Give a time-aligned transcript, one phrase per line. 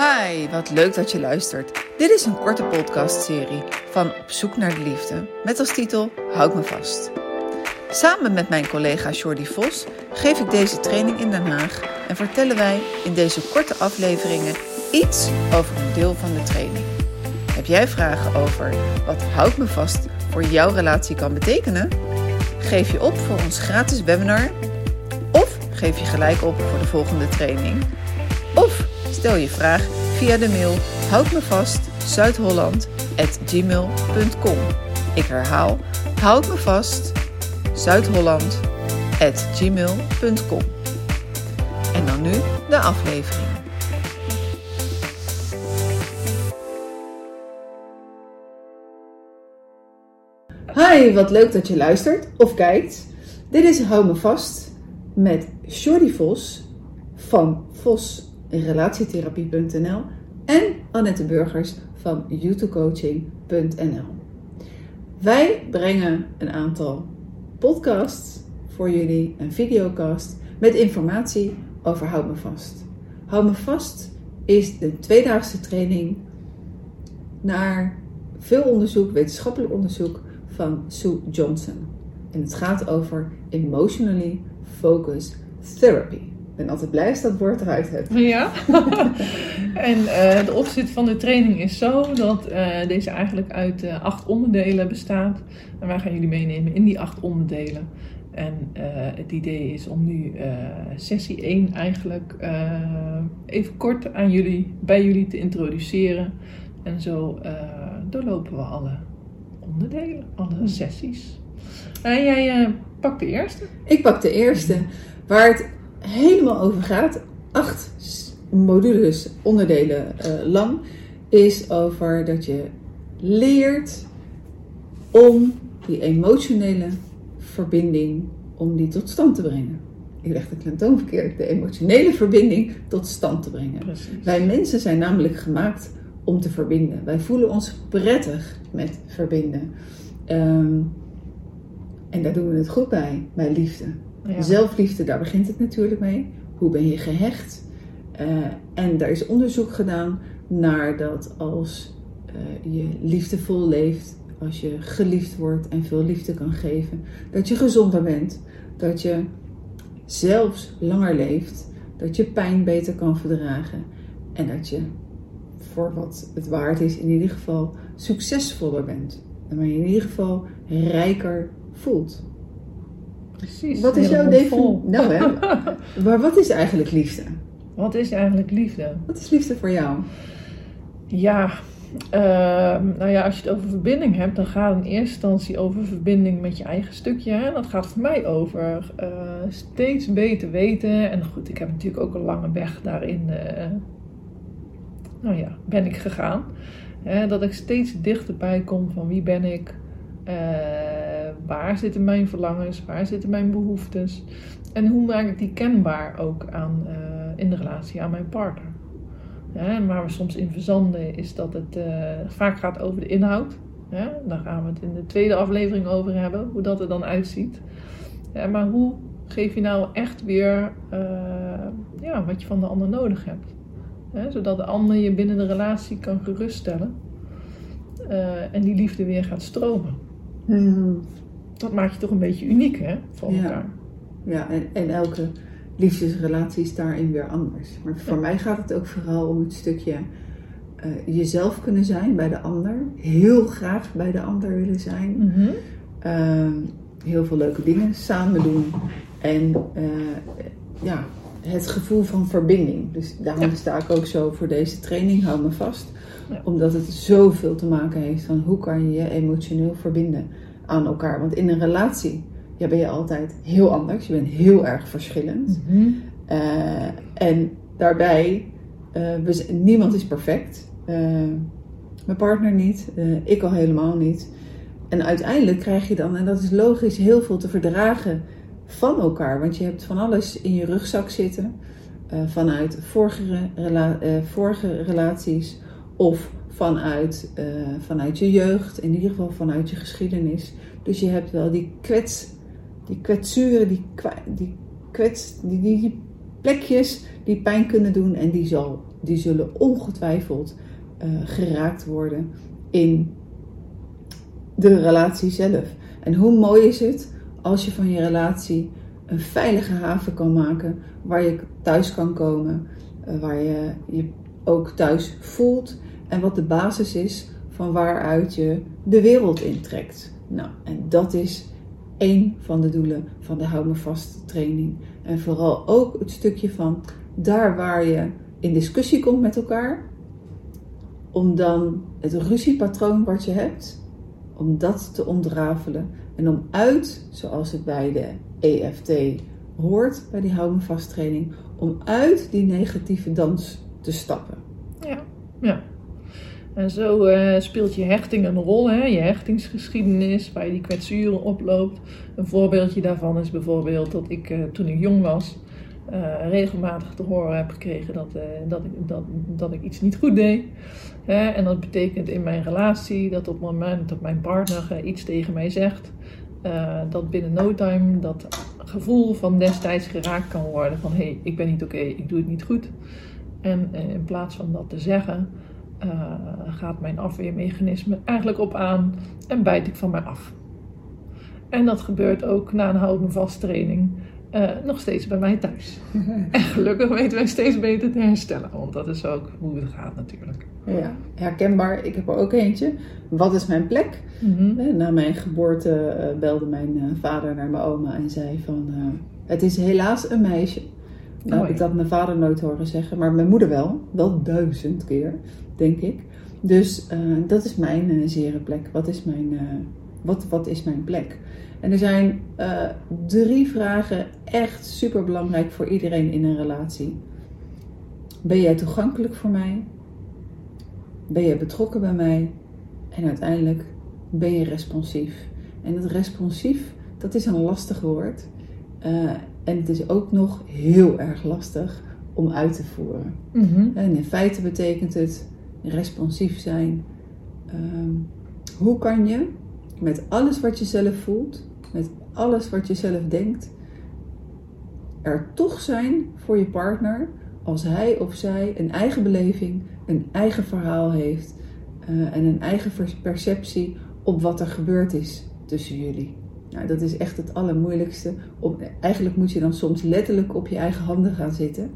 [0.00, 1.84] Hi, wat leuk dat je luistert.
[1.98, 6.54] Dit is een korte podcastserie van Op zoek naar de liefde met als titel Houd
[6.54, 7.10] me vast.
[7.90, 12.56] Samen met mijn collega Jordi Vos geef ik deze training in Den Haag en vertellen
[12.56, 14.54] wij in deze korte afleveringen
[14.92, 16.84] iets over een deel van de training.
[17.52, 18.74] Heb jij vragen over
[19.06, 21.88] wat Houd me vast voor jouw relatie kan betekenen?
[22.58, 24.50] Geef je op voor ons gratis webinar
[25.32, 27.84] of geef je gelijk op voor de volgende training?
[29.20, 29.82] Stel je vraag
[30.16, 30.74] via de mail
[31.10, 34.58] houd me vast zuidholland@gmail.com.
[35.14, 35.78] Ik herhaal
[36.20, 37.12] houd me vast
[37.74, 40.60] zuidholland@gmail.com.
[41.94, 42.30] En dan nu
[42.68, 43.46] de aflevering.
[50.74, 53.06] Hi, wat leuk dat je luistert of kijkt.
[53.50, 54.72] Dit is Hou me vast
[55.14, 56.64] met Jordi Vos
[57.14, 57.66] van
[58.50, 60.02] vosrelatietherapie.nl
[60.44, 64.04] en Annette Burgers van youtubecoaching.nl.
[65.20, 67.06] Wij brengen een aantal
[67.58, 72.84] podcasts voor jullie, een videocast met informatie over Hou me vast.
[73.26, 74.10] Hou me vast
[74.44, 76.16] is de tweedaagse training
[77.40, 77.98] naar
[78.38, 81.86] veel onderzoek, wetenschappelijk onderzoek van Sue Johnson.
[82.30, 85.36] En het gaat over Emotionally Focused
[85.78, 86.29] Therapy.
[86.60, 88.08] Ben altijd blij als dat woord eruit hebt.
[88.14, 88.50] Ja.
[89.90, 94.04] en uh, de opzet van de training is zo dat uh, deze eigenlijk uit uh,
[94.04, 95.42] acht onderdelen bestaat.
[95.78, 97.88] En wij gaan jullie meenemen in die acht onderdelen.
[98.30, 98.54] En
[99.16, 100.32] het idee is om nu
[100.96, 102.34] sessie 1 eigenlijk
[103.46, 106.32] even kort aan jullie, bij jullie te introduceren.
[106.82, 107.38] En zo
[108.10, 108.96] doorlopen we alle
[109.60, 111.40] onderdelen, alle sessies.
[112.02, 113.64] En jij pakt de eerste.
[113.84, 114.76] Ik pak de eerste,
[115.26, 117.20] waar het helemaal over gaat.
[117.52, 117.92] Acht
[118.50, 120.78] modules, onderdelen uh, lang,
[121.28, 122.64] is over dat je
[123.20, 124.06] leert
[125.10, 125.52] om
[125.86, 126.86] die emotionele
[127.38, 128.24] verbinding,
[128.56, 129.80] om die tot stand te brengen.
[130.20, 133.78] Ik leg de klemtoon verkeerd, de emotionele verbinding tot stand te brengen.
[133.78, 134.24] Precies.
[134.24, 135.90] Wij mensen zijn namelijk gemaakt
[136.24, 137.04] om te verbinden.
[137.04, 139.70] Wij voelen ons prettig met verbinden.
[140.26, 140.92] Um,
[142.10, 143.84] en daar doen we het goed bij, bij liefde.
[144.38, 146.32] Zelfliefde, daar begint het natuurlijk mee.
[146.54, 147.64] Hoe ben je gehecht?
[148.20, 148.26] Uh,
[148.74, 151.94] en daar is onderzoek gedaan naar dat als
[152.26, 157.56] uh, je liefdevol leeft, als je geliefd wordt en veel liefde kan geven, dat je
[157.56, 158.42] gezonder bent,
[158.76, 159.24] dat je
[160.06, 163.84] zelfs langer leeft, dat je pijn beter kan verdragen
[164.32, 164.80] en dat je
[165.72, 169.22] voor wat het waard is in ieder geval succesvoller bent.
[169.48, 172.22] En maar je in ieder geval rijker voelt.
[173.40, 173.80] Precies.
[173.80, 174.80] Wat is jouw definitie?
[174.84, 175.26] Nou, hè?
[176.04, 177.22] maar wat is eigenlijk liefde?
[177.74, 178.92] Wat is eigenlijk liefde?
[179.06, 179.98] Wat is liefde voor jou?
[181.06, 181.50] Ja,
[182.14, 185.58] uh, nou ja, als je het over verbinding hebt, dan gaat het in eerste instantie
[185.58, 187.32] over verbinding met je eigen stukje.
[187.32, 187.52] Hè?
[187.52, 189.08] Dat gaat voor mij over uh,
[189.48, 191.10] steeds beter weten.
[191.10, 193.66] En goed, ik heb natuurlijk ook een lange weg daarin, uh,
[195.20, 196.44] nou ja, ben ik gegaan.
[197.28, 199.74] Dat ik steeds dichterbij kom van wie ben ik,
[200.28, 200.34] uh,
[201.46, 204.24] waar zitten mijn verlangens, waar zitten mijn behoeftes.
[204.72, 206.94] En hoe maak ik die kenbaar ook aan, uh,
[207.36, 208.72] in de relatie aan mijn partner.
[209.52, 211.84] En waar we soms in verzanden is dat het uh,
[212.26, 213.58] vaak gaat over de inhoud.
[213.90, 217.04] Ja, daar gaan we het in de tweede aflevering over hebben, hoe dat er dan
[217.04, 217.60] uitziet.
[218.50, 218.94] Maar hoe
[219.26, 220.98] geef je nou echt weer uh,
[222.00, 223.54] ja, wat je van de ander nodig hebt?
[224.28, 226.94] Zodat de ander je binnen de relatie kan geruststellen
[228.52, 229.94] en die liefde weer gaat stromen.
[230.58, 231.00] Hmm.
[231.56, 233.42] Dat maakt je toch een beetje uniek hè, van Ja.
[233.42, 233.66] elkaar.
[234.24, 235.28] Ja, en, en elke
[235.76, 237.68] liefdesrelatie is daarin weer anders.
[237.84, 239.94] Maar voor mij gaat het ook vooral om het stukje
[240.84, 242.74] uh, jezelf kunnen zijn bij de ander.
[242.96, 245.16] Heel graag bij de ander willen zijn.
[245.18, 245.50] Mm -hmm.
[246.06, 246.52] Uh,
[247.04, 248.64] heel veel leuke dingen samen doen.
[249.20, 249.82] En uh,
[250.82, 251.04] ja,
[251.40, 252.92] het gevoel van verbinding.
[252.92, 253.54] Dus daarom Ja.
[253.54, 255.92] sta ik ook zo voor deze training, hou me vast.
[256.30, 256.40] Ja.
[256.44, 260.26] Omdat het zoveel te maken heeft van hoe kan je je emotioneel verbinden
[260.66, 261.20] aan elkaar.
[261.20, 262.24] Want in een relatie
[262.56, 264.06] ja, ben je altijd heel anders.
[264.06, 265.60] Je bent heel erg verschillend.
[265.68, 265.88] Mhm.
[266.30, 266.84] Uh,
[267.14, 268.46] en daarbij,
[268.96, 270.68] uh, we, niemand is perfect.
[270.86, 270.96] Uh,
[272.06, 272.88] mijn partner niet,
[273.24, 274.30] ik al helemaal niet.
[274.88, 278.22] En uiteindelijk krijg je dan, en dat is logisch, heel veel te verdragen
[278.72, 279.40] van elkaar.
[279.40, 281.54] Want je hebt van alles in je rugzak zitten.
[282.26, 285.58] vanuit vorige, rela vorige relaties
[285.96, 287.30] of vanuit,
[287.78, 288.78] vanuit je jeugd.
[288.78, 290.52] In ieder geval vanuit je geschiedenis.
[290.82, 292.28] Dus je hebt wel die kwets,
[292.86, 293.84] die kwetsuren, die,
[294.34, 294.56] die
[294.90, 296.02] kwets, die, die, die
[296.40, 300.56] plekjes die pijn kunnen doen en die zal die zullen ongetwijfeld
[301.24, 302.30] geraakt worden
[302.70, 303.14] in
[304.56, 305.74] de relatie zelf.
[306.00, 307.12] En hoe mooi is het
[307.42, 308.70] als je van je relatie
[309.06, 312.66] een veilige haven kan maken waar je thuis kan komen,
[313.08, 314.08] uh, waar je je
[314.44, 320.12] ook thuis voelt en wat de basis is van waaruit je de wereld intrekt.
[320.26, 321.44] Nou, en dat is
[321.96, 324.76] één van de doelen van de Hou Me Vast training.
[325.02, 326.84] En vooral ook het stukje van
[327.14, 329.88] daar waar je in discussie komt met elkaar,
[331.10, 333.80] om dan het ruziepatroon wat je hebt,
[334.34, 338.08] om dat te ontrafelen en om uit, zoals het bij de
[338.40, 339.22] EFT
[339.56, 344.38] hoort, bij die Hou Me Vast training, om uit die negatieve dans te stappen.
[344.86, 344.98] Ja,
[345.40, 345.62] ja.
[346.54, 348.84] En zo uh, speelt je hechting een rol, hè?
[348.84, 351.80] je hechtingsgeschiedenis, waar je die kwetsuren oploopt.
[352.16, 355.36] Een voorbeeldje daarvan is bijvoorbeeld dat ik uh, toen ik jong was,
[356.28, 358.12] regelmatig te horen heb gekregen dat,
[358.48, 360.44] dat, ik, dat, dat ik iets niet goed deed.
[361.06, 365.32] en dat betekent in mijn relatie dat op het moment dat mijn partner iets tegen
[365.32, 365.92] mij zegt,
[366.90, 368.28] dat binnen no time dat
[368.58, 372.18] gevoel van destijds geraakt kan worden van hé, hey, ik ben niet oké, ik doe
[372.18, 372.70] het niet goed.
[373.40, 375.28] En in plaats van dat te zeggen,
[376.46, 378.94] gaat mijn afweermechanisme eigenlijk op aan
[379.28, 380.32] en bijt ik van mij af.
[381.48, 383.90] En dat gebeurt ook na een houden vast training
[384.34, 385.78] uh, nog steeds bij mij thuis.
[386.30, 389.96] en gelukkig weten wij steeds beter te herstellen, want dat is ook hoe het gaat
[389.96, 390.46] natuurlijk.
[390.66, 391.84] Ja, herkenbaar.
[391.84, 392.72] Ik heb er ook eentje.
[393.08, 394.02] Wat is mijn plek?
[394.20, 398.74] Mm Na mijn geboorte uh, belde mijn vader naar mijn oma en zei van...
[399.26, 400.62] het is helaas een meisje.
[401.24, 403.80] Nou, heb ik dat mijn vader nooit horen zeggen, maar mijn moeder wel.
[403.90, 405.14] Wel duizend keer,
[405.56, 406.00] denk ik.
[406.40, 406.86] Dus
[407.26, 408.68] dat is mijn zere plek.
[408.72, 409.38] Wat is mijn,
[410.02, 411.18] wat, wat is mijn plek?
[411.60, 412.20] En er zijn
[413.06, 416.96] drie vragen echt super belangrijk voor iedereen in een relatie.
[418.22, 419.64] Ben jij toegankelijk voor mij?
[421.06, 422.30] Ben je betrokken bij mij?
[422.88, 423.64] En uiteindelijk
[424.10, 425.28] ben je responsief.
[425.62, 428.28] En dat responsief, dat is een lastig woord.
[429.44, 431.82] En het is ook nog heel erg lastig
[432.14, 433.14] om uit te voeren.
[433.32, 433.68] Mhm.
[433.74, 435.28] En in feite betekent het
[435.62, 436.84] responsief zijn.
[437.46, 437.90] Ehm,
[438.58, 439.28] hoe kan je
[439.80, 443.50] met alles wat je zelf voelt, met alles wat je zelf denkt,
[445.02, 447.08] er toch zijn voor je partner
[447.42, 451.34] als hij of zij een eigen beleving, een eigen verhaal heeft
[451.88, 452.72] uh, en een eigen
[453.02, 456.16] perceptie op wat er gebeurd is tussen jullie.
[456.50, 458.14] Nou, dat is echt het allermoeilijkste.
[458.80, 461.70] eigenlijk moet je dan soms letterlijk op je eigen handen gaan zitten.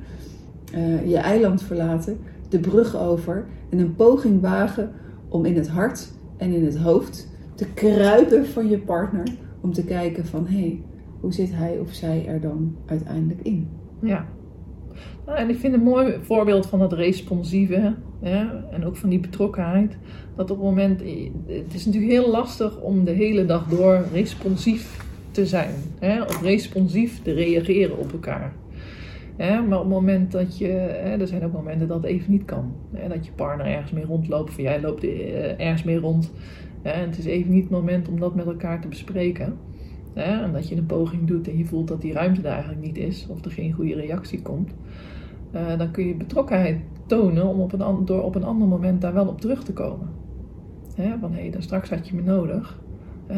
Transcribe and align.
Uh, 0.75 1.09
je 1.09 1.17
eiland 1.17 1.62
verlaten, 1.62 2.19
de 2.49 2.59
brug 2.59 2.97
over 2.97 3.47
en 3.71 3.79
een 3.79 3.95
poging 3.95 4.41
wagen 4.41 4.93
om 5.29 5.45
in 5.45 5.56
het 5.56 5.69
hart 5.69 6.09
en 6.37 6.53
in 6.53 6.65
het 6.65 6.77
hoofd 6.77 7.29
te 7.55 7.67
kruipen 7.75 8.47
van 8.47 8.69
je 8.69 8.79
partner. 8.79 9.27
Om 9.61 9.73
te 9.73 9.85
kijken 9.85 10.27
van, 10.27 10.47
hé, 10.47 10.59
hey, 10.59 10.83
hoe 11.21 11.33
zit 11.33 11.55
hij 11.55 11.79
of 11.79 11.93
zij 11.93 12.27
er 12.27 12.41
dan 12.41 12.77
uiteindelijk 12.87 13.41
in? 13.43 13.69
Ja. 14.01 14.27
Nou, 15.27 15.39
en 15.39 15.49
ik 15.49 15.56
vind 15.59 15.75
een 15.75 15.83
mooi 15.83 16.15
voorbeeld 16.21 16.67
van 16.67 16.79
dat 16.79 16.93
responsieve 16.93 17.95
ja, 18.23 18.65
en 18.71 18.85
ook 18.85 18.97
van 18.97 19.09
die 19.09 19.21
betrokkenheid. 19.21 19.97
Dat 20.37 20.51
op 20.51 20.56
het 20.56 20.67
moment, 20.67 21.01
het 21.47 21.75
is 21.75 21.87
natuurlijk 21.87 22.12
heel 22.12 22.31
lastig 22.31 22.81
om 22.81 23.05
de 23.05 23.11
hele 23.11 23.47
dag 23.47 23.69
door 23.69 24.05
responsief 24.12 25.05
te 25.31 25.47
zijn. 25.47 25.75
Hè, 25.99 26.23
of 26.23 26.43
responsief 26.43 27.23
te 27.23 27.33
reageren 27.33 27.99
op 27.99 28.12
elkaar. 28.12 28.53
maar 29.39 29.79
op 29.79 29.85
het 29.85 29.93
moment 29.93 30.33
dat 30.33 30.59
je, 30.59 30.69
er 30.69 31.27
zijn 31.27 31.45
ook 31.45 31.53
momenten 31.53 31.89
dat 31.89 31.97
het 31.97 32.06
even 32.06 32.31
niet 32.31 32.45
kan. 32.45 32.73
dat 33.09 33.27
je 33.27 33.33
partner 33.33 33.67
ergens 33.67 33.93
mee 33.93 34.05
rondloopt, 34.05 34.49
of 34.49 34.56
jij 34.56 34.81
loopt 34.81 35.05
eh, 35.05 35.61
ergens 35.61 35.85
mee 35.85 35.99
rond. 35.99 36.33
En 36.93 37.09
het 37.09 37.19
is 37.19 37.25
even 37.25 37.53
niet 37.53 37.63
het 37.63 37.71
moment 37.71 38.09
om 38.09 38.21
dat 38.21 38.35
met 38.35 38.47
elkaar 38.47 38.81
te 38.81 38.89
bespreken. 38.89 39.57
en 40.15 40.53
dat 40.53 40.69
je 40.69 40.77
een 40.77 40.87
poging 40.87 41.27
doet 41.27 41.49
en 41.49 41.59
je 41.59 41.65
voelt 41.65 41.89
dat 41.89 42.01
die 42.01 42.13
ruimte 42.13 42.41
er 42.41 42.53
eigenlijk 42.53 42.83
niet 42.83 42.97
is, 42.97 43.27
of 43.31 43.45
er 43.45 43.51
geen 43.51 43.73
goede 43.73 43.95
reactie 43.95 44.43
komt. 44.43 44.71
Uh, 45.55 45.79
dan 45.79 45.91
kun 45.91 46.07
je 46.07 46.15
betrokkenheid 46.15 46.81
tonen 47.07 47.47
om 47.47 47.61
op 47.61 47.73
een, 47.73 48.05
door 48.05 48.23
op 48.23 48.35
een 48.35 48.45
ander 48.45 48.69
moment 48.69 49.01
daar 49.01 49.15
wel 49.15 49.27
op 49.27 49.41
terug 49.41 49.65
te 49.65 49.73
komen. 49.73 50.08
Van 51.20 51.32
hé, 51.32 51.51
dan 51.51 51.63
straks 51.63 51.91
had 51.91 52.08
je 52.08 52.15
me 52.15 52.23
nodig. 52.23 52.82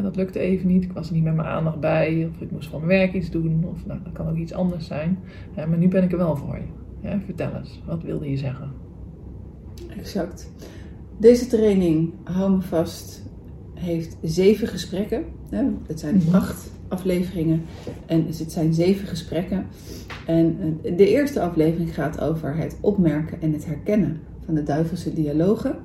Dat 0.03 0.17
lukte 0.17 0.39
even 0.39 0.67
niet, 0.67 0.85
ik 0.85 0.93
was 0.93 1.09
er 1.09 1.15
niet 1.15 1.25
met 1.25 1.35
mijn 1.35 1.49
aandacht 1.49 1.81
bij, 1.81 2.29
of 2.31 2.41
ik 2.41 2.51
moest 2.51 2.69
van 2.69 2.87
mijn 2.87 2.99
werk 2.99 3.15
iets 3.15 3.31
doen, 3.31 3.65
of 3.71 3.87
nou, 3.87 4.01
dat 4.05 4.13
kan 4.13 4.29
ook 4.29 4.37
iets 4.37 4.53
anders 4.53 4.87
zijn. 4.87 5.19
Maar 5.55 5.79
nu 5.79 5.89
ben 5.89 6.03
ik 6.03 6.13
er 6.13 6.19
wel 6.19 6.37
voor 6.37 6.59
je. 6.59 7.19
Vertel 7.25 7.55
eens, 7.55 7.83
wat 7.87 8.03
wilde 8.03 8.31
je 8.31 8.37
zeggen? 8.37 8.71
Exact. 9.99 10.53
Deze 11.19 11.47
training, 11.47 12.13
hou 12.25 12.51
me 12.51 12.61
vast, 12.61 13.31
heeft 13.79 14.17
zeven 14.23 14.69
gesprekken. 14.69 15.25
Hè? 15.51 15.65
Het 15.87 16.01
zijn 16.01 16.17
mhm. 16.17 16.35
acht 16.35 16.71
afleveringen 16.89 17.63
en 18.07 18.27
het 18.27 18.53
zijn 18.53 18.75
zeven 18.75 19.09
gesprekken. 19.09 19.67
En 20.27 20.57
eh, 20.83 20.97
de 20.97 21.09
eerste 21.09 21.41
aflevering 21.41 21.95
gaat 21.95 22.21
over 22.21 22.57
het 22.57 22.77
opmerken 22.81 23.41
en 23.41 23.53
het 23.53 23.67
herkennen 23.67 24.21
van 24.45 24.55
de 24.55 24.63
duivelse 24.63 25.13
dialogen. 25.13 25.77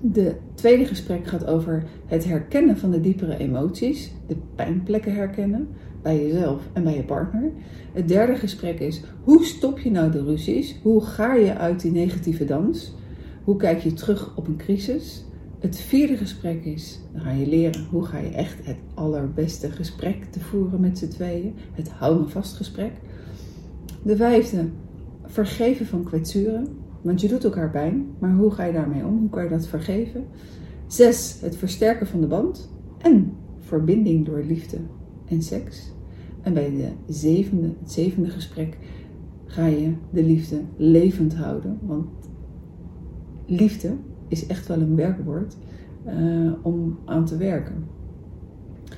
De 0.00 0.34
tweede 0.54 0.84
gesprek 0.84 1.26
gaat 1.26 1.46
over 1.46 1.84
het 2.06 2.24
herkennen 2.24 2.76
van 2.78 2.90
de 2.90 3.00
diepere 3.00 3.36
emoties, 3.36 4.12
de 4.26 4.36
pijnplekken 4.54 5.14
herkennen 5.14 5.68
bij 6.02 6.26
jezelf 6.26 6.62
en 6.72 6.84
bij 6.84 6.94
je 6.94 7.02
partner. 7.02 7.50
Het 7.92 8.08
derde 8.08 8.34
gesprek 8.34 8.80
is 8.80 9.02
hoe 9.22 9.44
stop 9.44 9.78
je 9.78 9.90
nou 9.90 10.10
de 10.10 10.22
ruzies? 10.22 10.76
Hoe 10.82 11.04
ga 11.04 11.34
je 11.34 11.56
uit 11.56 11.80
die 11.80 11.92
negatieve 11.92 12.44
dans? 12.44 12.94
Hoe 13.44 13.56
kijk 13.56 13.80
je 13.80 13.92
terug 13.92 14.36
op 14.36 14.46
een 14.46 14.56
crisis? 14.56 15.24
Het 15.58 15.80
vierde 15.80 16.16
gesprek 16.16 16.64
is, 16.64 17.00
dan 17.12 17.20
ga 17.20 17.30
je 17.30 17.46
leren 17.46 17.86
hoe 17.90 18.04
ga 18.04 18.18
je 18.18 18.28
echt 18.28 18.66
het 18.66 18.76
allerbeste 18.94 19.70
gesprek 19.70 20.24
te 20.24 20.40
voeren 20.40 20.80
met 20.80 20.98
z'n 20.98 21.08
tweeën. 21.08 21.54
Het 21.72 21.88
hou 21.88 22.20
me 22.20 22.28
vast 22.28 22.56
gesprek. 22.56 22.92
De 24.02 24.16
vijfde, 24.16 24.68
vergeven 25.24 25.86
van 25.86 26.04
kwetsuren. 26.04 26.66
Want 27.02 27.20
je 27.20 27.28
doet 27.28 27.44
elkaar 27.44 27.70
pijn, 27.70 28.06
maar 28.18 28.34
hoe 28.34 28.50
ga 28.50 28.64
je 28.64 28.72
daarmee 28.72 29.04
om? 29.04 29.18
Hoe 29.18 29.30
kan 29.30 29.42
je 29.42 29.48
dat 29.48 29.66
vergeven? 29.66 30.24
Zes, 30.86 31.38
het 31.40 31.56
versterken 31.56 32.06
van 32.06 32.20
de 32.20 32.26
band. 32.26 32.70
En 32.98 33.32
verbinding 33.58 34.26
door 34.26 34.44
liefde 34.44 34.78
en 35.26 35.42
seks. 35.42 35.92
En 36.42 36.54
bij 36.54 36.70
de 36.70 37.12
zevende, 37.12 37.74
het 37.80 37.92
zevende 37.92 38.30
gesprek 38.30 38.78
ga 39.44 39.66
je 39.66 39.92
de 40.10 40.22
liefde 40.22 40.60
levend 40.76 41.34
houden. 41.34 41.78
Want 41.82 42.06
liefde 43.46 43.96
is 44.28 44.46
echt 44.46 44.66
wel 44.66 44.80
een 44.80 44.96
werkwoord 44.96 45.56
uh, 46.06 46.52
om 46.62 46.98
aan 47.04 47.24
te 47.24 47.36
werken. 47.36 47.84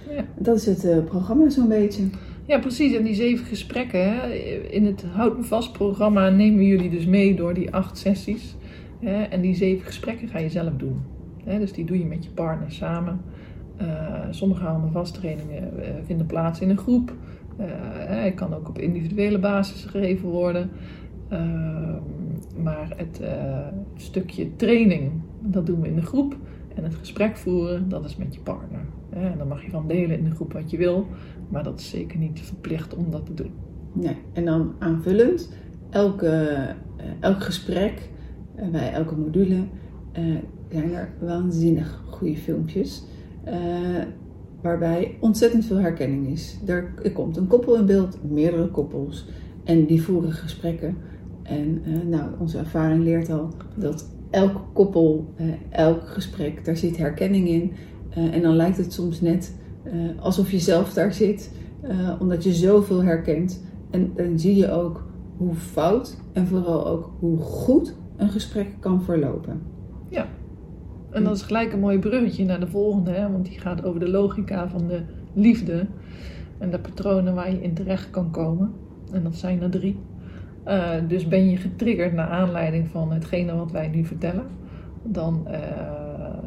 Ja. 0.09 0.25
Dat 0.39 0.57
is 0.57 0.67
het 0.67 0.85
uh, 0.85 1.05
programma 1.05 1.49
zo'n 1.49 1.69
beetje. 1.69 2.03
Ja, 2.47 2.59
precies. 2.59 2.97
En 2.97 3.05
die 3.05 3.15
zeven 3.15 3.47
gesprekken. 3.47 4.15
Hè? 4.15 4.33
In 4.71 4.85
het 4.87 5.05
Houd 5.13 5.37
Me 5.37 5.45
Vast 5.45 5.73
programma 5.73 6.29
nemen 6.29 6.65
jullie 6.65 6.91
dus 6.91 7.07
mee 7.07 7.35
door 7.35 7.55
die 7.55 7.75
acht 7.75 7.99
sessies. 7.99 8.57
Hè? 9.01 9.23
En 9.23 9.41
die 9.41 9.55
zeven 9.55 9.87
gesprekken 9.87 10.29
ga 10.29 10.39
je 10.39 10.49
zelf 10.49 10.73
doen. 10.77 11.01
Hè? 11.45 11.59
Dus 11.59 11.73
die 11.73 11.85
doe 11.85 11.99
je 11.99 12.07
met 12.07 12.25
je 12.25 12.31
partner 12.31 12.73
samen. 12.73 13.21
Uh, 13.81 13.87
sommige 14.31 14.63
Houd 14.63 14.83
Me 14.83 14.91
Vast 14.91 15.15
trainingen 15.15 15.73
vinden 16.05 16.27
plaats 16.27 16.61
in 16.61 16.71
een 16.71 16.79
groep. 16.79 17.13
Het 17.93 18.35
kan 18.35 18.55
ook 18.55 18.69
op 18.69 18.79
individuele 18.79 19.39
basis 19.39 19.85
gegeven 19.85 20.29
worden. 20.29 20.71
Maar 22.57 22.93
het 22.97 23.21
stukje 23.97 24.57
training, 24.57 25.13
dat 25.41 25.67
doen 25.67 25.81
we 25.81 25.89
in 25.89 25.95
de 25.95 26.03
groep. 26.03 26.37
En 26.75 26.85
het 26.85 26.95
gesprek 26.95 27.37
voeren, 27.37 27.89
dat 27.89 28.05
is 28.05 28.17
met 28.17 28.35
je 28.35 28.41
partner. 28.41 28.81
En 29.11 29.39
dan 29.39 29.49
mag 29.49 29.65
je 29.65 29.71
van 29.71 29.89
delen 29.89 30.19
in 30.19 30.25
de 30.25 30.31
groep 30.31 30.53
wat 30.53 30.71
je 30.71 30.77
wil, 30.77 31.07
maar 31.49 31.65
dat 31.65 31.81
is 31.81 31.91
zeker 31.91 32.19
niet 32.19 32.41
verplicht 32.41 32.95
om 32.95 33.11
dat 33.11 33.27
te 33.27 33.35
doen. 33.35 33.53
Nee, 33.93 34.17
en 34.33 34.45
dan 34.45 34.75
aanvullend, 34.79 35.53
elke, 35.91 36.27
uh, 37.01 37.05
elk 37.21 37.43
gesprek, 37.43 38.11
uh, 38.59 38.69
bij 38.69 38.93
elke 38.93 39.17
module, 39.17 39.65
zijn 40.69 40.95
er 40.95 41.13
waanzinnig 41.21 42.03
goede 42.07 42.37
filmpjes. 42.37 43.05
waarbij 44.63 45.17
ontzettend 45.21 45.65
veel 45.65 45.79
herkenning 45.79 46.27
is. 46.27 46.59
Er, 46.67 46.93
komt 47.13 47.37
een 47.37 47.47
koppel 47.47 47.77
in 47.77 47.87
beeld, 47.87 48.19
meerdere 48.31 48.69
koppels, 48.69 49.29
en 49.65 49.87
die 49.87 50.03
voeren 50.03 50.33
gesprekken. 50.33 50.97
En 51.51 51.83
nou, 52.09 52.31
onze 52.39 52.59
ervaring 52.59 53.05
leert 53.05 53.31
al 53.31 53.49
dat 53.77 54.11
elk 54.31 54.61
koppel, 54.73 55.35
elk 55.71 56.09
gesprek, 56.09 56.65
daar 56.65 56.77
zit 56.77 56.97
herkenning 56.97 57.49
in. 57.49 57.73
Uh, 58.19 58.35
en 58.35 58.43
dan 58.43 58.57
lijkt 58.57 58.77
het 58.77 58.93
soms 58.93 59.21
net 59.21 59.59
alsof 60.19 60.51
je 60.51 60.59
zelf 60.59 60.93
daar 60.93 61.13
zit, 61.13 61.53
omdat 62.19 62.45
je 62.45 62.53
zoveel 62.53 63.03
herkent. 63.03 63.65
En 63.91 64.13
dan 64.17 64.39
zie 64.39 64.57
je 64.57 64.71
ook 64.71 65.05
hoe 65.37 65.55
fout 65.55 66.17
en 66.33 66.47
vooral 66.47 66.87
ook 66.87 67.11
hoe 67.19 67.39
goed 67.39 67.95
een 68.17 68.31
gesprek 68.31 68.69
kan 68.81 69.03
verlopen. 69.03 69.63
Ja, 70.09 70.27
en 71.11 71.25
dat 71.25 71.37
is 71.37 71.43
gelijk 71.43 71.73
een 71.73 71.81
mooi 71.81 71.99
bruggetje 71.99 72.45
naar 72.45 72.61
de 72.61 72.67
volgende, 72.67 73.11
hè? 73.11 73.31
want 73.31 73.45
die 73.45 73.61
gaat 73.61 73.85
over 73.85 74.01
de 74.01 74.09
logica 74.09 74.69
van 74.69 74.87
de 74.87 75.03
liefde 75.33 75.87
en 76.59 76.71
de 76.71 76.79
patronen 76.79 77.35
waar 77.35 77.51
je 77.51 77.63
in 77.63 77.75
terecht 77.75 78.11
kan 78.11 78.31
komen. 78.31 78.73
En 79.13 79.23
dat 79.23 79.35
zijn 79.37 79.63
er 79.63 79.71
drie. 79.71 79.99
Dus 81.09 81.29
ben 81.29 81.51
je 81.51 81.57
getriggerd 81.57 82.13
naar 82.13 82.29
aanleiding 82.29 82.89
van 82.89 83.13
hetgene 83.13 83.55
wat 83.55 83.71
wij 83.71 83.89
nu 83.89 84.05
vertellen, 84.05 84.45
dan 85.03 85.47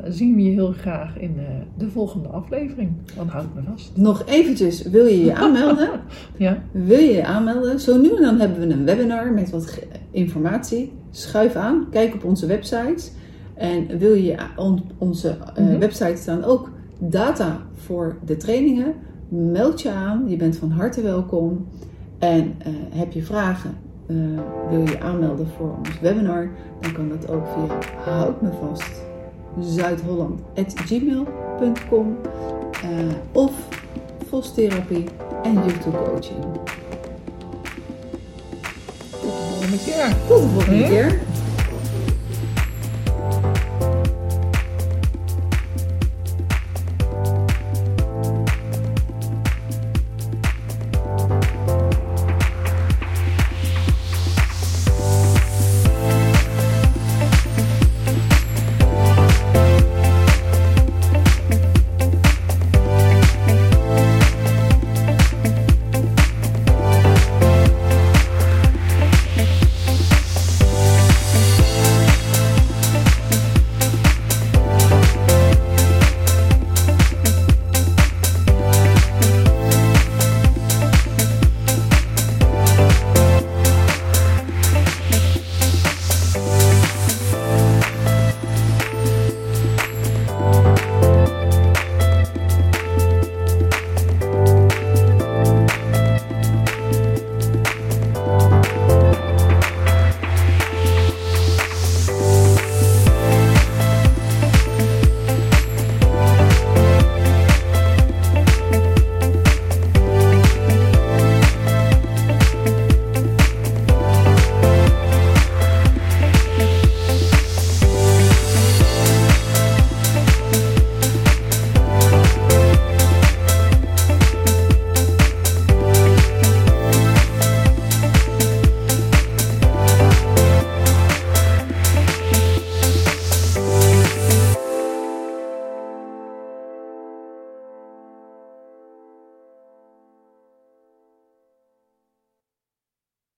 zien 0.08 0.36
we 0.36 0.44
je 0.44 0.52
heel 0.52 0.72
graag 0.72 1.20
in 1.20 1.36
eh, 1.38 1.46
de 1.78 1.90
volgende 1.90 2.28
aflevering. 2.28 2.92
Dan 3.16 3.28
houd 3.28 3.54
me 3.56 3.62
vast. 3.72 3.92
Nog 3.96 4.26
eventjes, 4.26 4.82
wil 4.82 5.06
je 5.06 5.26
je 5.26 5.36
aanmelden? 5.36 5.90
ja. 6.38 6.64
Wil 6.72 7.00
je 7.00 7.14
je 7.14 7.26
aanmelden? 7.26 7.80
Zo 7.80 7.98
nu 7.98 8.16
en 8.16 8.22
dan 8.22 8.40
hebben 8.40 8.60
we 8.60 8.74
een 8.74 8.86
webinar 8.86 9.32
met 9.32 9.50
wat 9.50 9.80
informatie. 10.12 10.92
Schuif 11.12 11.56
aan, 11.56 11.88
kijk 11.92 12.14
op 12.14 12.24
onze 12.24 12.46
website. 12.46 13.10
En 13.54 13.98
wil 13.98 14.14
je 14.14 14.36
onze 14.98 15.38
uh, 15.60 15.78
website 15.78 16.18
staan 16.22 16.44
ook 16.44 16.72
data 17.00 17.62
voor 17.74 18.18
de 18.26 18.38
trainingen? 18.38 18.94
Meld 19.30 19.82
je 19.82 19.92
aan, 19.92 20.24
je 20.28 20.36
bent 20.36 20.56
van 20.56 20.72
harte 20.72 21.02
welkom. 21.02 21.68
En 22.20 22.54
heb 22.90 23.12
je 23.12 23.24
vragen, 23.24 23.72
wil 24.70 24.82
je 24.82 25.02
aanmelden 25.02 25.48
voor 25.58 25.78
ons 25.78 26.00
webinar, 26.00 26.50
dan 26.80 26.92
kan 26.92 27.10
dat 27.10 27.30
ook 27.30 27.44
via 27.48 27.78
Houd 28.04 28.42
me 28.42 28.50
vast 28.62 29.02
zuidholland.gmail.com 29.60 32.18
uh, 32.84 32.90
of 33.32 33.52
Vostherapie 34.28 35.06
en 35.44 35.54
YouTube 35.54 35.98
coaching. 36.04 36.44
Tot 39.12 39.22
de 39.22 39.30
volgende 39.30 39.78
keer. 39.86 40.16
Tot 40.28 40.42
de 40.42 40.48
volgende 40.48 40.84
keer. 40.84 41.20